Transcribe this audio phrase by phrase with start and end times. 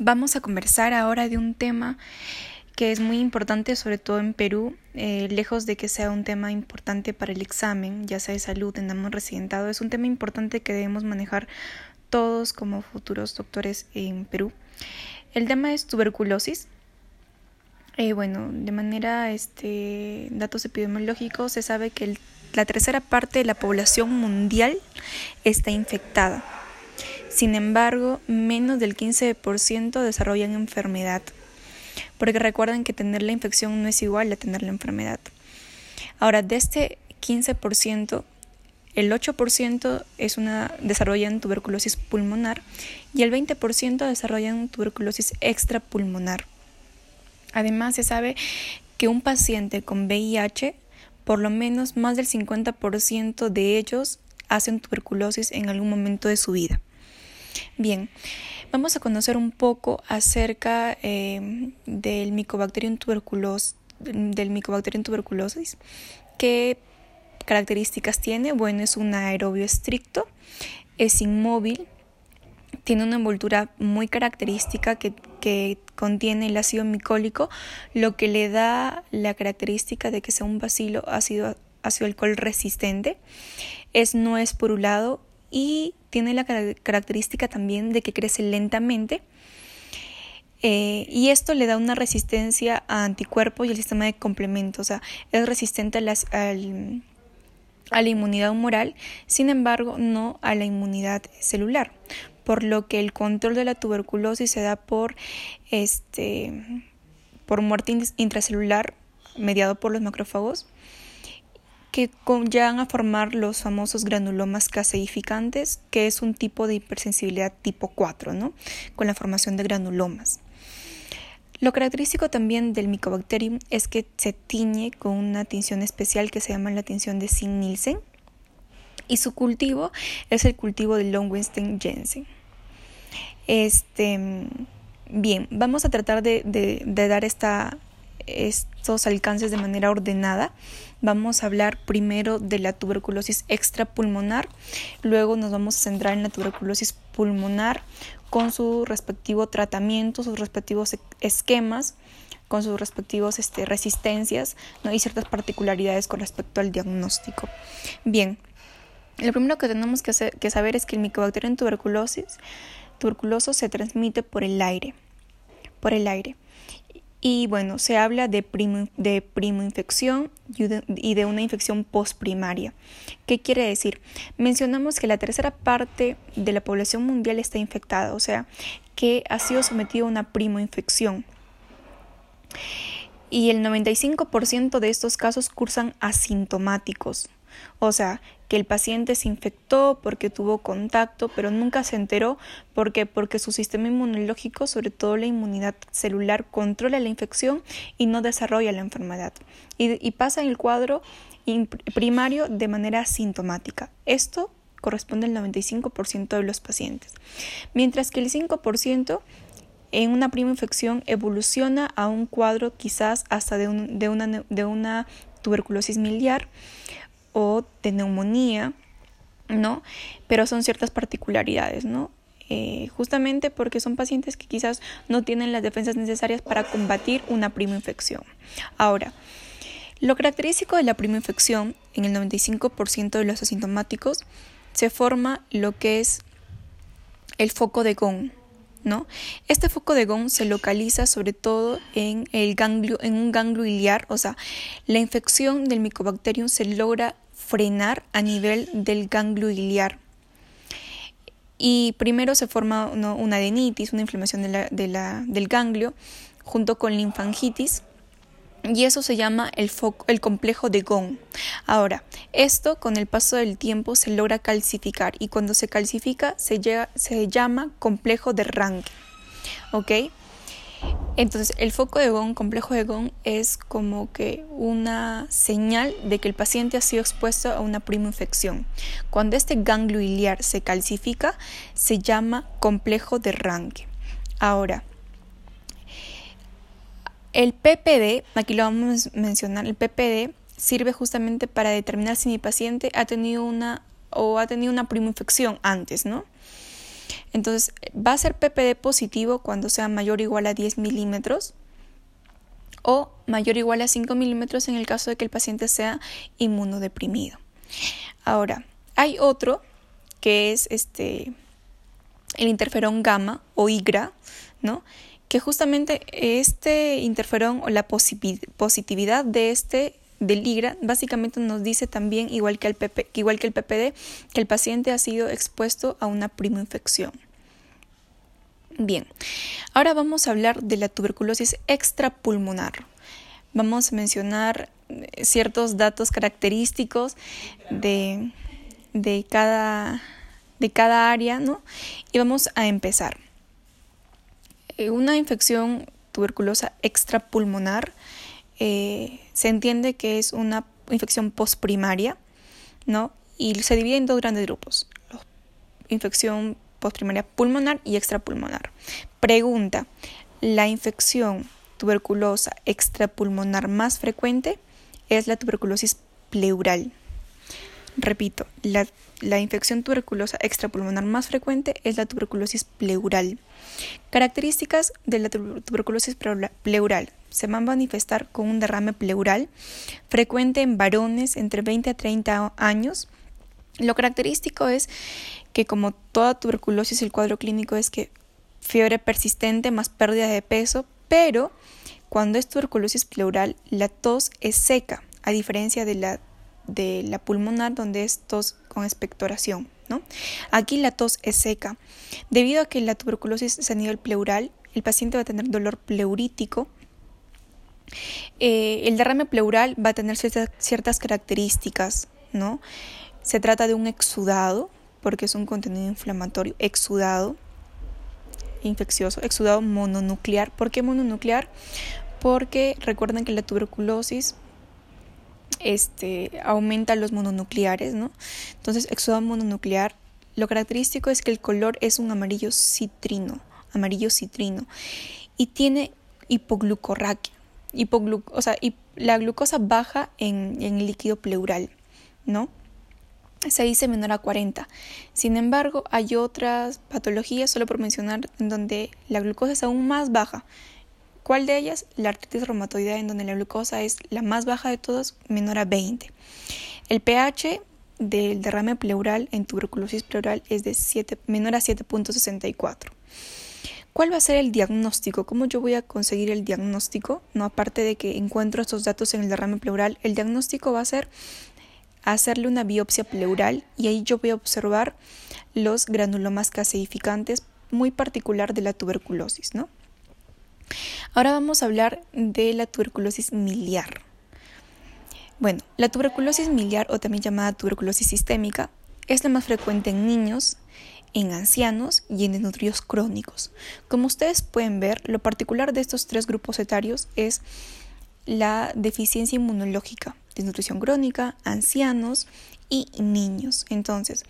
[0.00, 1.98] Vamos a conversar ahora de un tema
[2.76, 6.52] que es muy importante, sobre todo en Perú, eh, lejos de que sea un tema
[6.52, 10.72] importante para el examen, ya sea de salud, en residentado, es un tema importante que
[10.72, 11.48] debemos manejar
[12.10, 14.52] todos como futuros doctores en Perú.
[15.34, 16.68] El tema es tuberculosis.
[17.96, 22.16] Eh, bueno, de manera, este, datos epidemiológicos, se sabe que
[22.52, 24.78] la tercera parte de la población mundial
[25.42, 26.44] está infectada.
[27.28, 31.22] Sin embargo, menos del 15% desarrollan enfermedad.
[32.16, 35.20] Porque recuerden que tener la infección no es igual a tener la enfermedad.
[36.18, 38.24] Ahora, de este 15%,
[38.94, 42.62] el 8% es una, desarrollan tuberculosis pulmonar
[43.14, 46.46] y el 20% desarrollan tuberculosis extrapulmonar.
[47.52, 48.36] Además, se sabe
[48.96, 50.74] que un paciente con VIH,
[51.24, 56.52] por lo menos más del 50% de ellos hacen tuberculosis en algún momento de su
[56.52, 56.80] vida.
[57.76, 58.08] Bien,
[58.72, 64.50] vamos a conocer un poco acerca eh, del Mycobacterium tuberculosis, del
[65.02, 65.76] tuberculosis,
[66.38, 66.78] qué
[67.44, 68.52] características tiene.
[68.52, 70.28] Bueno, es un aerobio estricto,
[70.98, 71.86] es inmóvil,
[72.84, 77.50] tiene una envoltura muy característica que, que, contiene el ácido micólico,
[77.92, 83.18] lo que le da la característica de que sea un bacilo ácido, ácido alcohol resistente.
[83.94, 85.20] Es no es porulado
[85.50, 89.22] y tiene la característica también de que crece lentamente.
[90.62, 94.84] Eh, y esto le da una resistencia a anticuerpos y al sistema de complemento, o
[94.84, 97.02] sea, es resistente a, las, al,
[97.92, 101.92] a la inmunidad humoral, sin embargo, no a la inmunidad celular,
[102.42, 105.14] por lo que el control de la tuberculosis se da por,
[105.70, 106.52] este,
[107.46, 108.94] por muerte intracelular
[109.36, 110.66] mediado por los macrófagos
[111.98, 112.10] que
[112.48, 118.34] llegan a formar los famosos granulomas caseificantes, que es un tipo de hipersensibilidad tipo 4,
[118.34, 118.52] ¿no?
[118.94, 120.38] con la formación de granulomas.
[121.58, 126.52] Lo característico también del Mycobacterium es que se tiñe con una tinción especial que se
[126.52, 127.98] llama la tinción de Singh-Nielsen
[129.08, 129.90] y su cultivo
[130.30, 132.28] es el cultivo de Longwenstein Jensen.
[133.48, 134.46] Este,
[135.10, 140.52] bien, vamos a tratar de, dar estos alcances de manera ordenada.
[141.00, 144.48] Vamos a hablar primero de la tuberculosis extrapulmonar,
[145.02, 147.82] luego nos vamos a centrar en la tuberculosis pulmonar
[148.30, 151.94] con su respectivo tratamiento, sus respectivos e-, esquemas,
[152.48, 154.92] con sus respectivos este, resistencias ¿no?
[154.92, 157.48] y ciertas particularidades con respecto al diagnóstico.
[158.04, 158.38] Bien,
[159.18, 162.38] lo primero que tenemos que, que saber es que el micobacterio en tuberculosis
[162.98, 164.94] tuberculoso se transmite por el aire,
[165.80, 166.36] por el aire.
[167.20, 172.74] Y bueno, se habla de, primo, de primoinfección y de, una infección postprimaria.
[173.26, 174.00] ¿Qué quiere decir?
[174.36, 178.46] Mencionamos que la tercera parte de la población mundial está infectada, o sea,
[178.94, 181.24] que ha sido sometido a una primoinfección.
[183.30, 187.28] Y el 95% de estos casos cursan asintomáticos,
[187.80, 192.38] o sea, que el paciente se infectó porque tuvo contacto, pero nunca se enteró.
[192.74, 197.62] Porque porque su sistema inmunológico, sobre todo la inmunidad celular, controla la infección
[197.98, 199.34] y no desarrolla la enfermedad.
[199.76, 201.02] Y, y pasa en el cuadro
[201.94, 203.90] primario de manera sintomática.
[204.06, 204.50] Esto
[204.80, 207.14] corresponde al 95% de los pacientes,
[207.74, 209.20] mientras que el 5%
[209.90, 215.06] en una prima infección evoluciona a un cuadro quizás hasta de una
[215.42, 216.48] tuberculosis miliar
[217.32, 218.72] o de neumonía,
[219.48, 219.82] ¿no?
[220.26, 222.10] Pero son ciertas particularidades, ¿no?
[222.50, 227.50] Eh, justamente porque son pacientes que quizás no tienen las defensas necesarias para combatir una
[227.50, 228.22] prima infección.
[228.78, 229.12] Ahora,
[230.00, 234.24] lo característico de la prima infección en el 95% de los asintomáticos
[234.72, 236.20] se forma lo que es
[237.36, 238.30] el foco de Gong,
[238.84, 239.06] ¿no?
[239.48, 244.06] Este foco de Gong se localiza sobre todo en el ganglio, en un ganglio iliar,
[244.08, 244.36] o sea,
[244.86, 249.98] la infección del Mycobacterium se logra frenar a nivel del ganglio iliar.
[251.58, 255.92] Y primero se forma una adenitis, una inflamación del ganglio,
[256.44, 257.82] junto con linfangitis,
[258.74, 259.70] y eso se llama el,
[260.06, 261.16] el, complejo de Gong.
[261.66, 266.60] Ahora, esto con el paso del tiempo se logra calcificar y cuando se calcifica se,
[266.94, 268.90] se llama complejo de Ranke.
[269.72, 269.92] ¿Ok?
[271.16, 276.28] Entonces, el foco de Gong, complejo de Gong, es como que una señal de que
[276.28, 278.66] el paciente ha sido expuesto a una prima infección.
[279.10, 281.36] Cuando este ganglio iliar se calcifica,
[281.74, 283.88] se llama complejo de Ranke.
[284.38, 284.84] Ahora,
[287.38, 292.38] el PPD, aquí lo vamos a mencionar, el PPD sirve justamente para determinar si mi
[292.38, 296.24] paciente ha tenido una o ha tenido una prima infección antes, ¿no?
[297.32, 301.54] Entonces, va a ser PPD positivo cuando sea mayor o igual a 10 milímetros
[302.82, 306.00] o mayor o igual a 5 milímetros en el caso de que el paciente sea
[306.38, 307.38] inmunodeprimido.
[308.24, 308.64] Ahora,
[308.96, 309.62] hay otro
[310.20, 311.32] que es este
[312.34, 314.10] el interferón gamma o IGRA,
[314.60, 314.82] ¿no?
[315.28, 322.28] Que justamente este interferón o la positividad de este del IGRA básicamente nos dice también,
[322.32, 322.76] igual que, el
[323.14, 323.94] igual que el PPD,
[324.32, 327.12] que el paciente ha sido expuesto a una primoinfección.
[328.78, 329.06] Bien,
[329.74, 332.86] ahora vamos a hablar de la tuberculosis extrapulmonar.
[333.52, 337.16] Vamos a mencionar eh, ciertos datos característicos
[337.70, 338.30] de,
[338.92, 340.00] de, cada,
[340.60, 341.60] de cada área, ¿no?
[342.12, 343.16] Y vamos a empezar.
[344.78, 347.92] Eh, una infección tuberculosa extrapulmonar
[348.60, 352.16] eh, se entiende que es una infección postprimaria,
[352.86, 353.12] ¿no?
[353.36, 354.88] Y se divide en dos grandes grupos,
[355.88, 358.70] infección postprimaria pulmonar y extrapulmonar.
[359.20, 359.86] Pregunta,
[360.40, 364.58] ¿la infección tuberculosa extrapulmonar más frecuente
[365.08, 365.98] es la tuberculosis
[366.30, 366.92] pleural?
[368.00, 373.40] Repito, la, infección tuberculosa extrapulmonar más frecuente es la tuberculosis pleural.
[374.10, 376.16] Características de la tuberculosis
[376.62, 379.48] pleural se van a manifestar con un derrame pleural
[380.08, 383.08] frecuente en varones entre 20 a 30 años.
[383.78, 384.88] Lo característico es
[385.52, 388.12] que como toda tuberculosis el cuadro clínico es que
[388.60, 391.50] fiebre persistente más pérdida de peso, pero
[392.08, 396.20] cuando es tuberculosis pleural la tos es seca, a diferencia de la,
[396.68, 399.68] de la pulmonar donde es tos con expectoración.
[399.88, 400.02] ¿no?
[400.50, 401.76] Aquí la tos es seca.
[402.30, 405.78] Debido a que la tuberculosis es a nivel pleural, el paciente va a tener dolor
[405.78, 406.68] pleurítico,
[408.38, 412.60] eh, el derrame pleural va a tener ciertas, características, ¿no?
[413.22, 414.70] Se trata de un exudado,
[415.00, 417.36] porque es un contenido inflamatorio, exudado,
[418.62, 420.50] infeccioso, exudado mononuclear.
[420.50, 421.48] ¿Por qué mononuclear?
[422.20, 424.34] Porque recuerden que la tuberculosis
[425.60, 428.10] este, aumenta los mononucleares, ¿no?
[428.54, 429.94] Entonces, exudado mononuclear,
[430.36, 433.40] lo característico es que el color es un amarillo citrino,
[433.72, 434.66] amarillo citrino,
[435.36, 435.92] y tiene
[436.28, 437.38] hipoglucorraquia
[438.32, 438.56] o sea,
[438.96, 441.70] la glucosa baja en, el líquido pleural,
[442.24, 442.48] ¿no?
[443.46, 444.66] se dice menor a 40.
[445.12, 450.10] Sin embargo, hay otras patologías, solo por mencionar, en donde la glucosa es aún más
[450.10, 450.44] baja.
[451.28, 451.84] ¿Cuál de ellas?
[451.96, 455.66] La artritis reumatoidea, en donde la glucosa es la más baja de todas, menor a
[455.66, 456.10] 20.
[456.88, 457.60] El pH
[457.98, 462.92] del derrame pleural en tuberculosis pleural es de 7, menor a 7.64.
[463.92, 465.26] ¿Cuál va a ser el diagnóstico?
[465.26, 467.20] ¿Cómo yo voy a conseguir el diagnóstico?
[467.34, 470.86] No, aparte de que encuentro estos datos en el derrame pleural, el diagnóstico va a
[470.86, 471.10] ser
[472.04, 474.96] hacerle una biopsia pleural y ahí yo voy a observar
[475.52, 479.68] los granulomas caseificantes muy particular de la tuberculosis, ¿no?
[481.14, 484.02] Ahora vamos a hablar de la tuberculosis miliar.
[485.38, 488.70] Bueno, la tuberculosis miliar o también llamada tuberculosis sistémica
[489.06, 490.56] es la más frecuente en niños,
[491.14, 493.52] en ancianos y en desnutridos crónicos.
[493.88, 497.40] Como ustedes pueden ver, lo particular de estos tres grupos etarios es
[498.26, 502.26] la deficiencia inmunológica, desnutrición crónica, ancianos
[502.68, 503.64] y niños.
[503.70, 504.24] Entonces,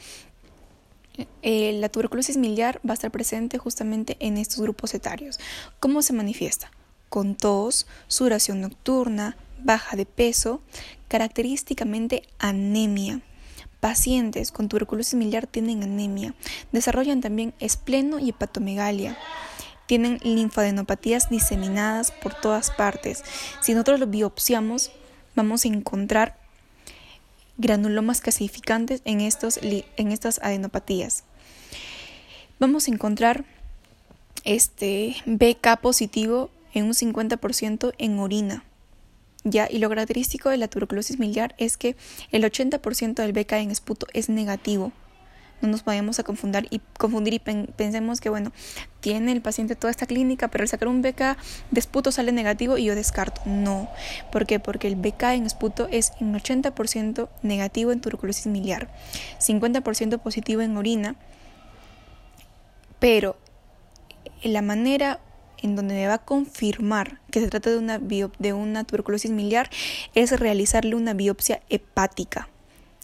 [1.42, 5.38] eh, la tuberculosis miliar va a estar presente justamente en estos grupos etarios.
[5.80, 6.70] ¿Cómo se manifiesta?
[7.08, 10.60] Con tos, sudoración nocturna, baja de peso,
[11.08, 13.20] característicamente anemia.
[13.80, 16.34] Pacientes con tuberculosis miliar tienen anemia,
[16.72, 19.16] desarrollan también espleno y hepatomegalia.
[19.86, 23.24] Tienen linfadenopatías diseminadas por todas partes.
[23.62, 24.90] Si nosotros lo biopsiamos,
[25.34, 26.37] vamos a encontrar
[27.58, 31.24] granulomas calcificantes en, estos, en estas adenopatías.
[32.58, 33.44] Vamos a encontrar
[34.44, 38.64] este BK positivo en un 50% en orina.
[39.44, 39.68] ¿ya?
[39.70, 41.96] Y lo característico de la tuberculosis miliar es que
[42.30, 44.92] el 80% del BK en esputo es negativo.
[45.60, 48.52] No nos vayamos a confundir y, confundir y pensemos que, bueno,
[49.00, 51.36] tiene el paciente toda esta clínica, pero al sacar un BK
[51.70, 53.40] de esputo sale negativo y yo descarto.
[53.44, 53.88] No.
[54.30, 54.60] ¿Por qué?
[54.60, 58.88] Porque el BK en esputo es en 80% negativo en tuberculosis miliar,
[59.40, 61.16] 50% positivo en orina,
[62.98, 63.36] pero
[64.42, 65.20] la manera
[65.62, 69.70] en donde me va a confirmar que se trata de una, de una tuberculosis miliar
[70.14, 72.48] es realizarle una biopsia hepática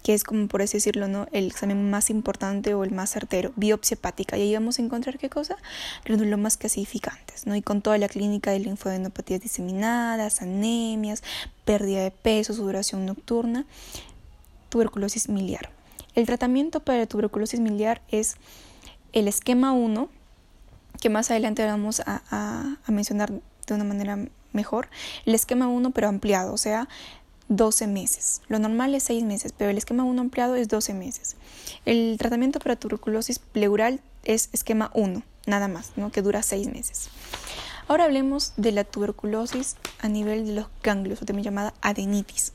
[0.05, 1.27] que es como por así decirlo, ¿no?
[1.33, 4.37] El examen más importante o el más certero, biopsia hepática.
[4.37, 5.57] Y ahí vamos a encontrar qué cosa?
[6.05, 7.57] Granulomas clasificantes, ¿no?
[7.57, 11.23] Y con toda la clínica de linfadenopatías diseminadas, anemias,
[11.65, 13.65] pérdida de peso, sudoración nocturna,
[14.69, 15.71] tuberculosis miliar.
[16.15, 18.37] El tratamiento para la tuberculosis miliar es
[19.15, 20.11] el esquema 1,
[21.01, 23.33] que más adelante vamos a, a mencionar
[23.67, 24.19] de una manera
[24.53, 24.91] mejor,
[25.25, 26.89] el esquema 1 pero ampliado, o sea,
[27.49, 28.41] 12 meses.
[28.49, 31.37] Lo normal es 6 meses, pero el esquema 1 ampliado es 12 meses.
[31.85, 36.11] El tratamiento para tuberculosis pleural es esquema 1, nada más, ¿no?
[36.11, 37.11] que dura 6 meses.
[37.87, 42.53] Ahora hablemos de la tuberculosis a nivel de los ganglios, o también llamada adenitis.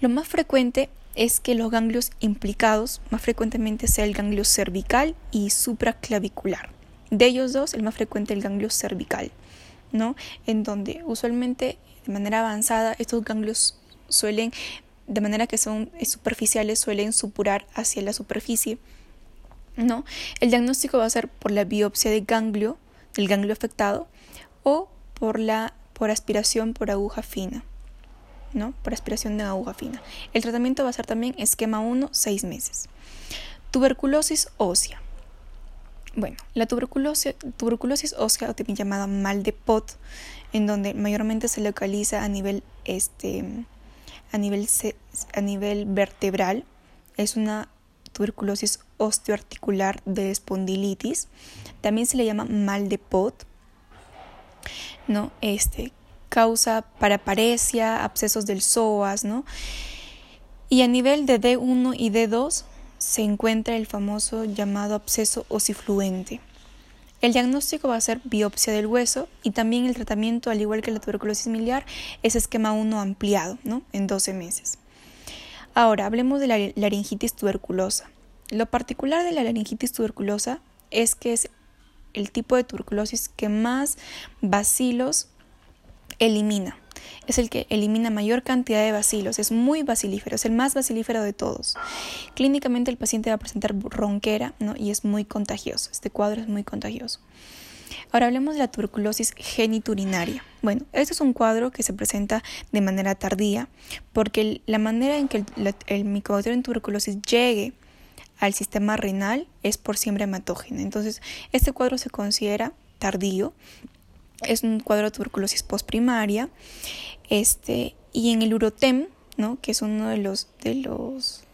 [0.00, 5.50] Lo más frecuente es que los ganglios implicados más frecuentemente sea el ganglio cervical y
[5.50, 6.70] supraclavicular.
[7.10, 9.30] De ellos dos, el más frecuente es el ganglio cervical,
[9.92, 10.16] ¿no?
[10.46, 14.52] En donde usualmente de manera avanzada estos ganglios suelen,
[15.06, 18.78] de manera que son superficiales, suelen supurar hacia la superficie.
[19.76, 20.04] ¿no?
[20.40, 22.78] El diagnóstico va a ser por la biopsia de ganglio,
[23.14, 24.06] del ganglio afectado,
[24.62, 27.64] o por la por aspiración por aguja fina.
[28.52, 28.72] ¿no?
[28.82, 30.02] Por aspiración de aguja fina.
[30.32, 32.88] El tratamiento va a ser también esquema 1, 6 meses.
[33.70, 35.00] Tuberculosis ósea.
[36.16, 39.96] Bueno, la tuberculosis, tuberculosis ósea, o también llamada mal de Pot,
[40.52, 43.64] en donde mayormente se localiza a nivel este,
[44.32, 44.68] a nivel,
[45.34, 46.64] a nivel vertebral.
[47.16, 47.68] Es una
[48.12, 51.28] tuberculosis osteoarticular de espondilitis.
[51.80, 53.46] También se le llama mal de Pot.
[55.06, 55.30] ¿no?
[55.40, 55.92] Este,
[56.28, 59.44] causa paraparesia, abscesos del psoas, ¿no?
[60.68, 62.64] Y a nivel de D1 y D2
[62.98, 66.40] se encuentra el famoso llamado absceso osifluente.
[67.24, 70.90] El diagnóstico va a ser biopsia del hueso y también el tratamiento, al igual que
[70.90, 71.86] la tuberculosis miliar,
[72.22, 73.80] es esquema 1 ampliado, ¿no?
[73.94, 74.76] En 12 meses.
[75.72, 78.10] Ahora, hablemos de la laringitis tuberculosa.
[78.50, 81.48] Lo particular de la laringitis tuberculosa es que es
[82.12, 83.96] el tipo de tuberculosis que más
[84.42, 85.28] bacilos
[86.18, 86.76] elimina
[87.26, 91.22] es el que elimina mayor cantidad de bacilos, es muy bacilífero, es el más bacilífero
[91.22, 91.76] de todos.
[92.34, 94.74] Clínicamente el paciente va a presentar ronquera ¿no?
[94.76, 97.20] y es muy contagioso, este cuadro es muy contagioso.
[98.10, 100.44] Ahora hablemos de la tuberculosis geniturinaria.
[100.62, 103.68] Bueno, este es un cuadro que se presenta de manera tardía
[104.12, 107.72] porque la manera en que el, el micobacterio en tuberculosis llegue
[108.38, 110.82] al sistema renal es por siembra hematógena.
[110.82, 111.22] Entonces,
[111.52, 113.52] este cuadro se considera tardío
[114.42, 116.48] es un cuadro de tuberculosis postprimaria.
[117.30, 119.58] Este, y en el urotem, ¿no?
[119.60, 121.44] que es uno de los, de los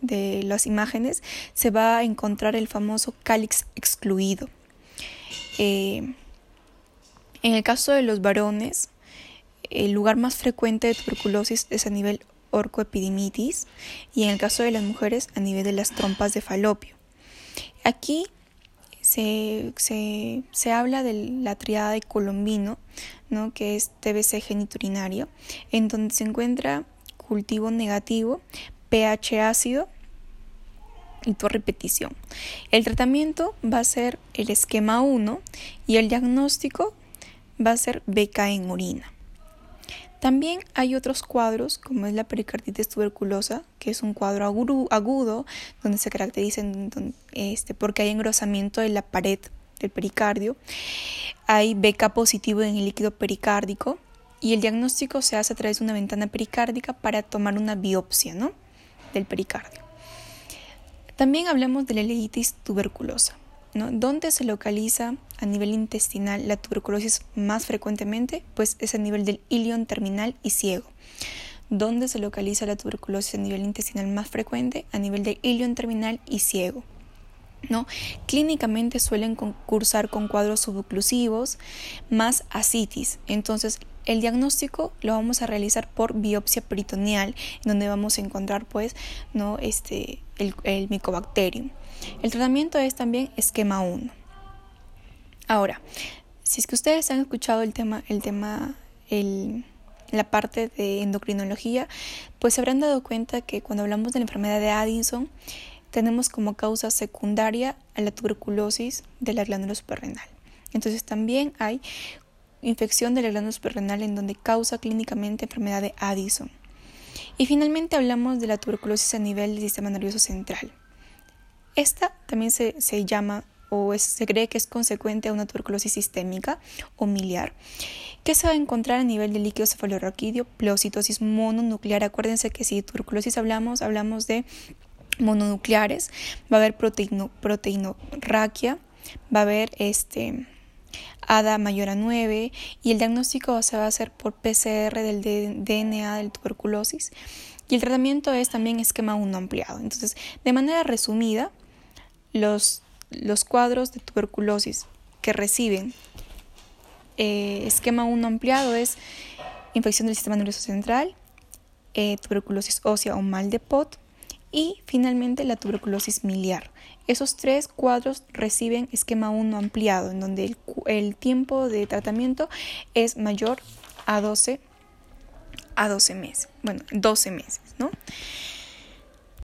[0.00, 1.22] de las imágenes,
[1.54, 4.48] se va a encontrar el famoso cálix excluido.
[5.58, 6.14] Eh,
[7.42, 8.90] en el caso de los varones,
[9.70, 13.66] el lugar más frecuente de tuberculosis es a nivel orcoepidimitis
[14.14, 16.96] y en el caso de las mujeres a nivel de las trompas de falopio.
[17.84, 18.26] Aquí
[19.06, 19.72] se,
[20.50, 22.76] se, habla de la triada de Colombino,
[23.30, 23.54] ¿no?
[23.54, 25.28] que es TBC geniturinario,
[25.70, 26.82] en donde se encuentra
[27.16, 28.40] cultivo negativo,
[28.88, 29.88] pH ácido
[31.24, 32.10] y por repetición.
[32.72, 35.40] El tratamiento va a ser el esquema 1
[35.86, 36.92] y el diagnóstico
[37.64, 39.12] va a ser beca en orina.
[40.26, 44.44] También hay otros cuadros, como es la pericarditis tuberculosa, que es un cuadro
[44.90, 45.46] agudo,
[45.84, 46.62] donde se caracteriza
[47.32, 49.38] este, porque hay engrosamiento de la pared
[49.78, 50.56] del pericardio.
[51.46, 53.98] Hay beca positivo en el líquido pericárdico
[54.40, 58.34] y el diagnóstico se hace a través de una ventana pericárdica para tomar una biopsia
[58.34, 58.50] ¿no?
[59.14, 59.80] del pericardio.
[61.14, 63.36] También hablamos de la leitis tuberculosa.
[63.74, 68.42] ¿Dónde se localiza a nivel intestinal la tuberculosis más frecuentemente?
[68.54, 70.86] Pues es a nivel del ilion terminal y ciego.
[71.68, 74.86] ¿Dónde se localiza la tuberculosis a nivel intestinal más frecuente?
[74.92, 76.84] A nivel del ilion terminal y ciego.
[77.68, 77.86] ¿No?
[78.26, 81.58] Clínicamente suelen concursar con cuadros suboclusivos
[82.10, 83.18] más ascitis.
[83.26, 88.94] Entonces, el diagnóstico lo vamos a realizar por biopsia peritoneal, donde vamos a encontrar pues
[89.34, 89.58] ¿no?
[89.58, 91.70] este, el, el micobacterium.
[92.22, 94.12] El tratamiento es también esquema 1.
[95.48, 95.80] Ahora,
[96.42, 98.74] si es que ustedes han escuchado el tema, el tema,
[99.10, 101.88] la parte de endocrinología,
[102.38, 105.28] pues se habrán dado cuenta que cuando hablamos de la enfermedad de Addison,
[105.90, 110.28] tenemos como causa secundaria a la tuberculosis de la glándula suprarrenal.
[110.72, 111.80] Entonces también hay
[112.60, 116.50] infección de la glándula suprarrenal en donde causa clínicamente enfermedad de Addison.
[117.38, 120.72] Y finalmente hablamos de la tuberculosis a nivel del sistema nervioso central.
[121.74, 126.58] Esta también se, llama o se cree que es consecuente a una tuberculosis sistémica
[126.96, 127.52] o miliar,
[128.24, 132.04] que se va a encontrar a nivel de líquido cefalorraquídeo, pleocitosis mononuclear.
[132.04, 134.44] Acuérdense que si de tuberculosis hablamos, hablamos de
[135.18, 136.10] mononucleares,
[136.52, 138.78] va a haber proteino, proteinorraquia,
[139.34, 140.46] va a haber este
[141.26, 145.22] ADA mayor a 9 y el diagnóstico se va a hacer por PCR del
[145.64, 147.12] DNA del tuberculosis
[147.68, 149.78] y el tratamiento es también esquema 1 ampliado.
[149.78, 151.50] Entonces, de manera resumida,
[152.32, 154.86] los los cuadros de tuberculosis
[155.22, 155.94] que reciben
[157.16, 158.96] eh, esquema 1 ampliado es
[159.74, 161.14] infección del sistema nervioso central,
[161.94, 163.98] eh, tuberculosis ósea o mal de Pot
[164.52, 166.70] y finalmente la tuberculosis miliar.
[167.06, 172.48] Esos tres cuadros reciben esquema 1 ampliado, en donde el, el, tiempo de tratamiento
[172.94, 173.58] es mayor
[174.06, 174.60] a 12,
[175.74, 176.48] a 12 meses.
[176.62, 177.90] Bueno, 12 meses, ¿no?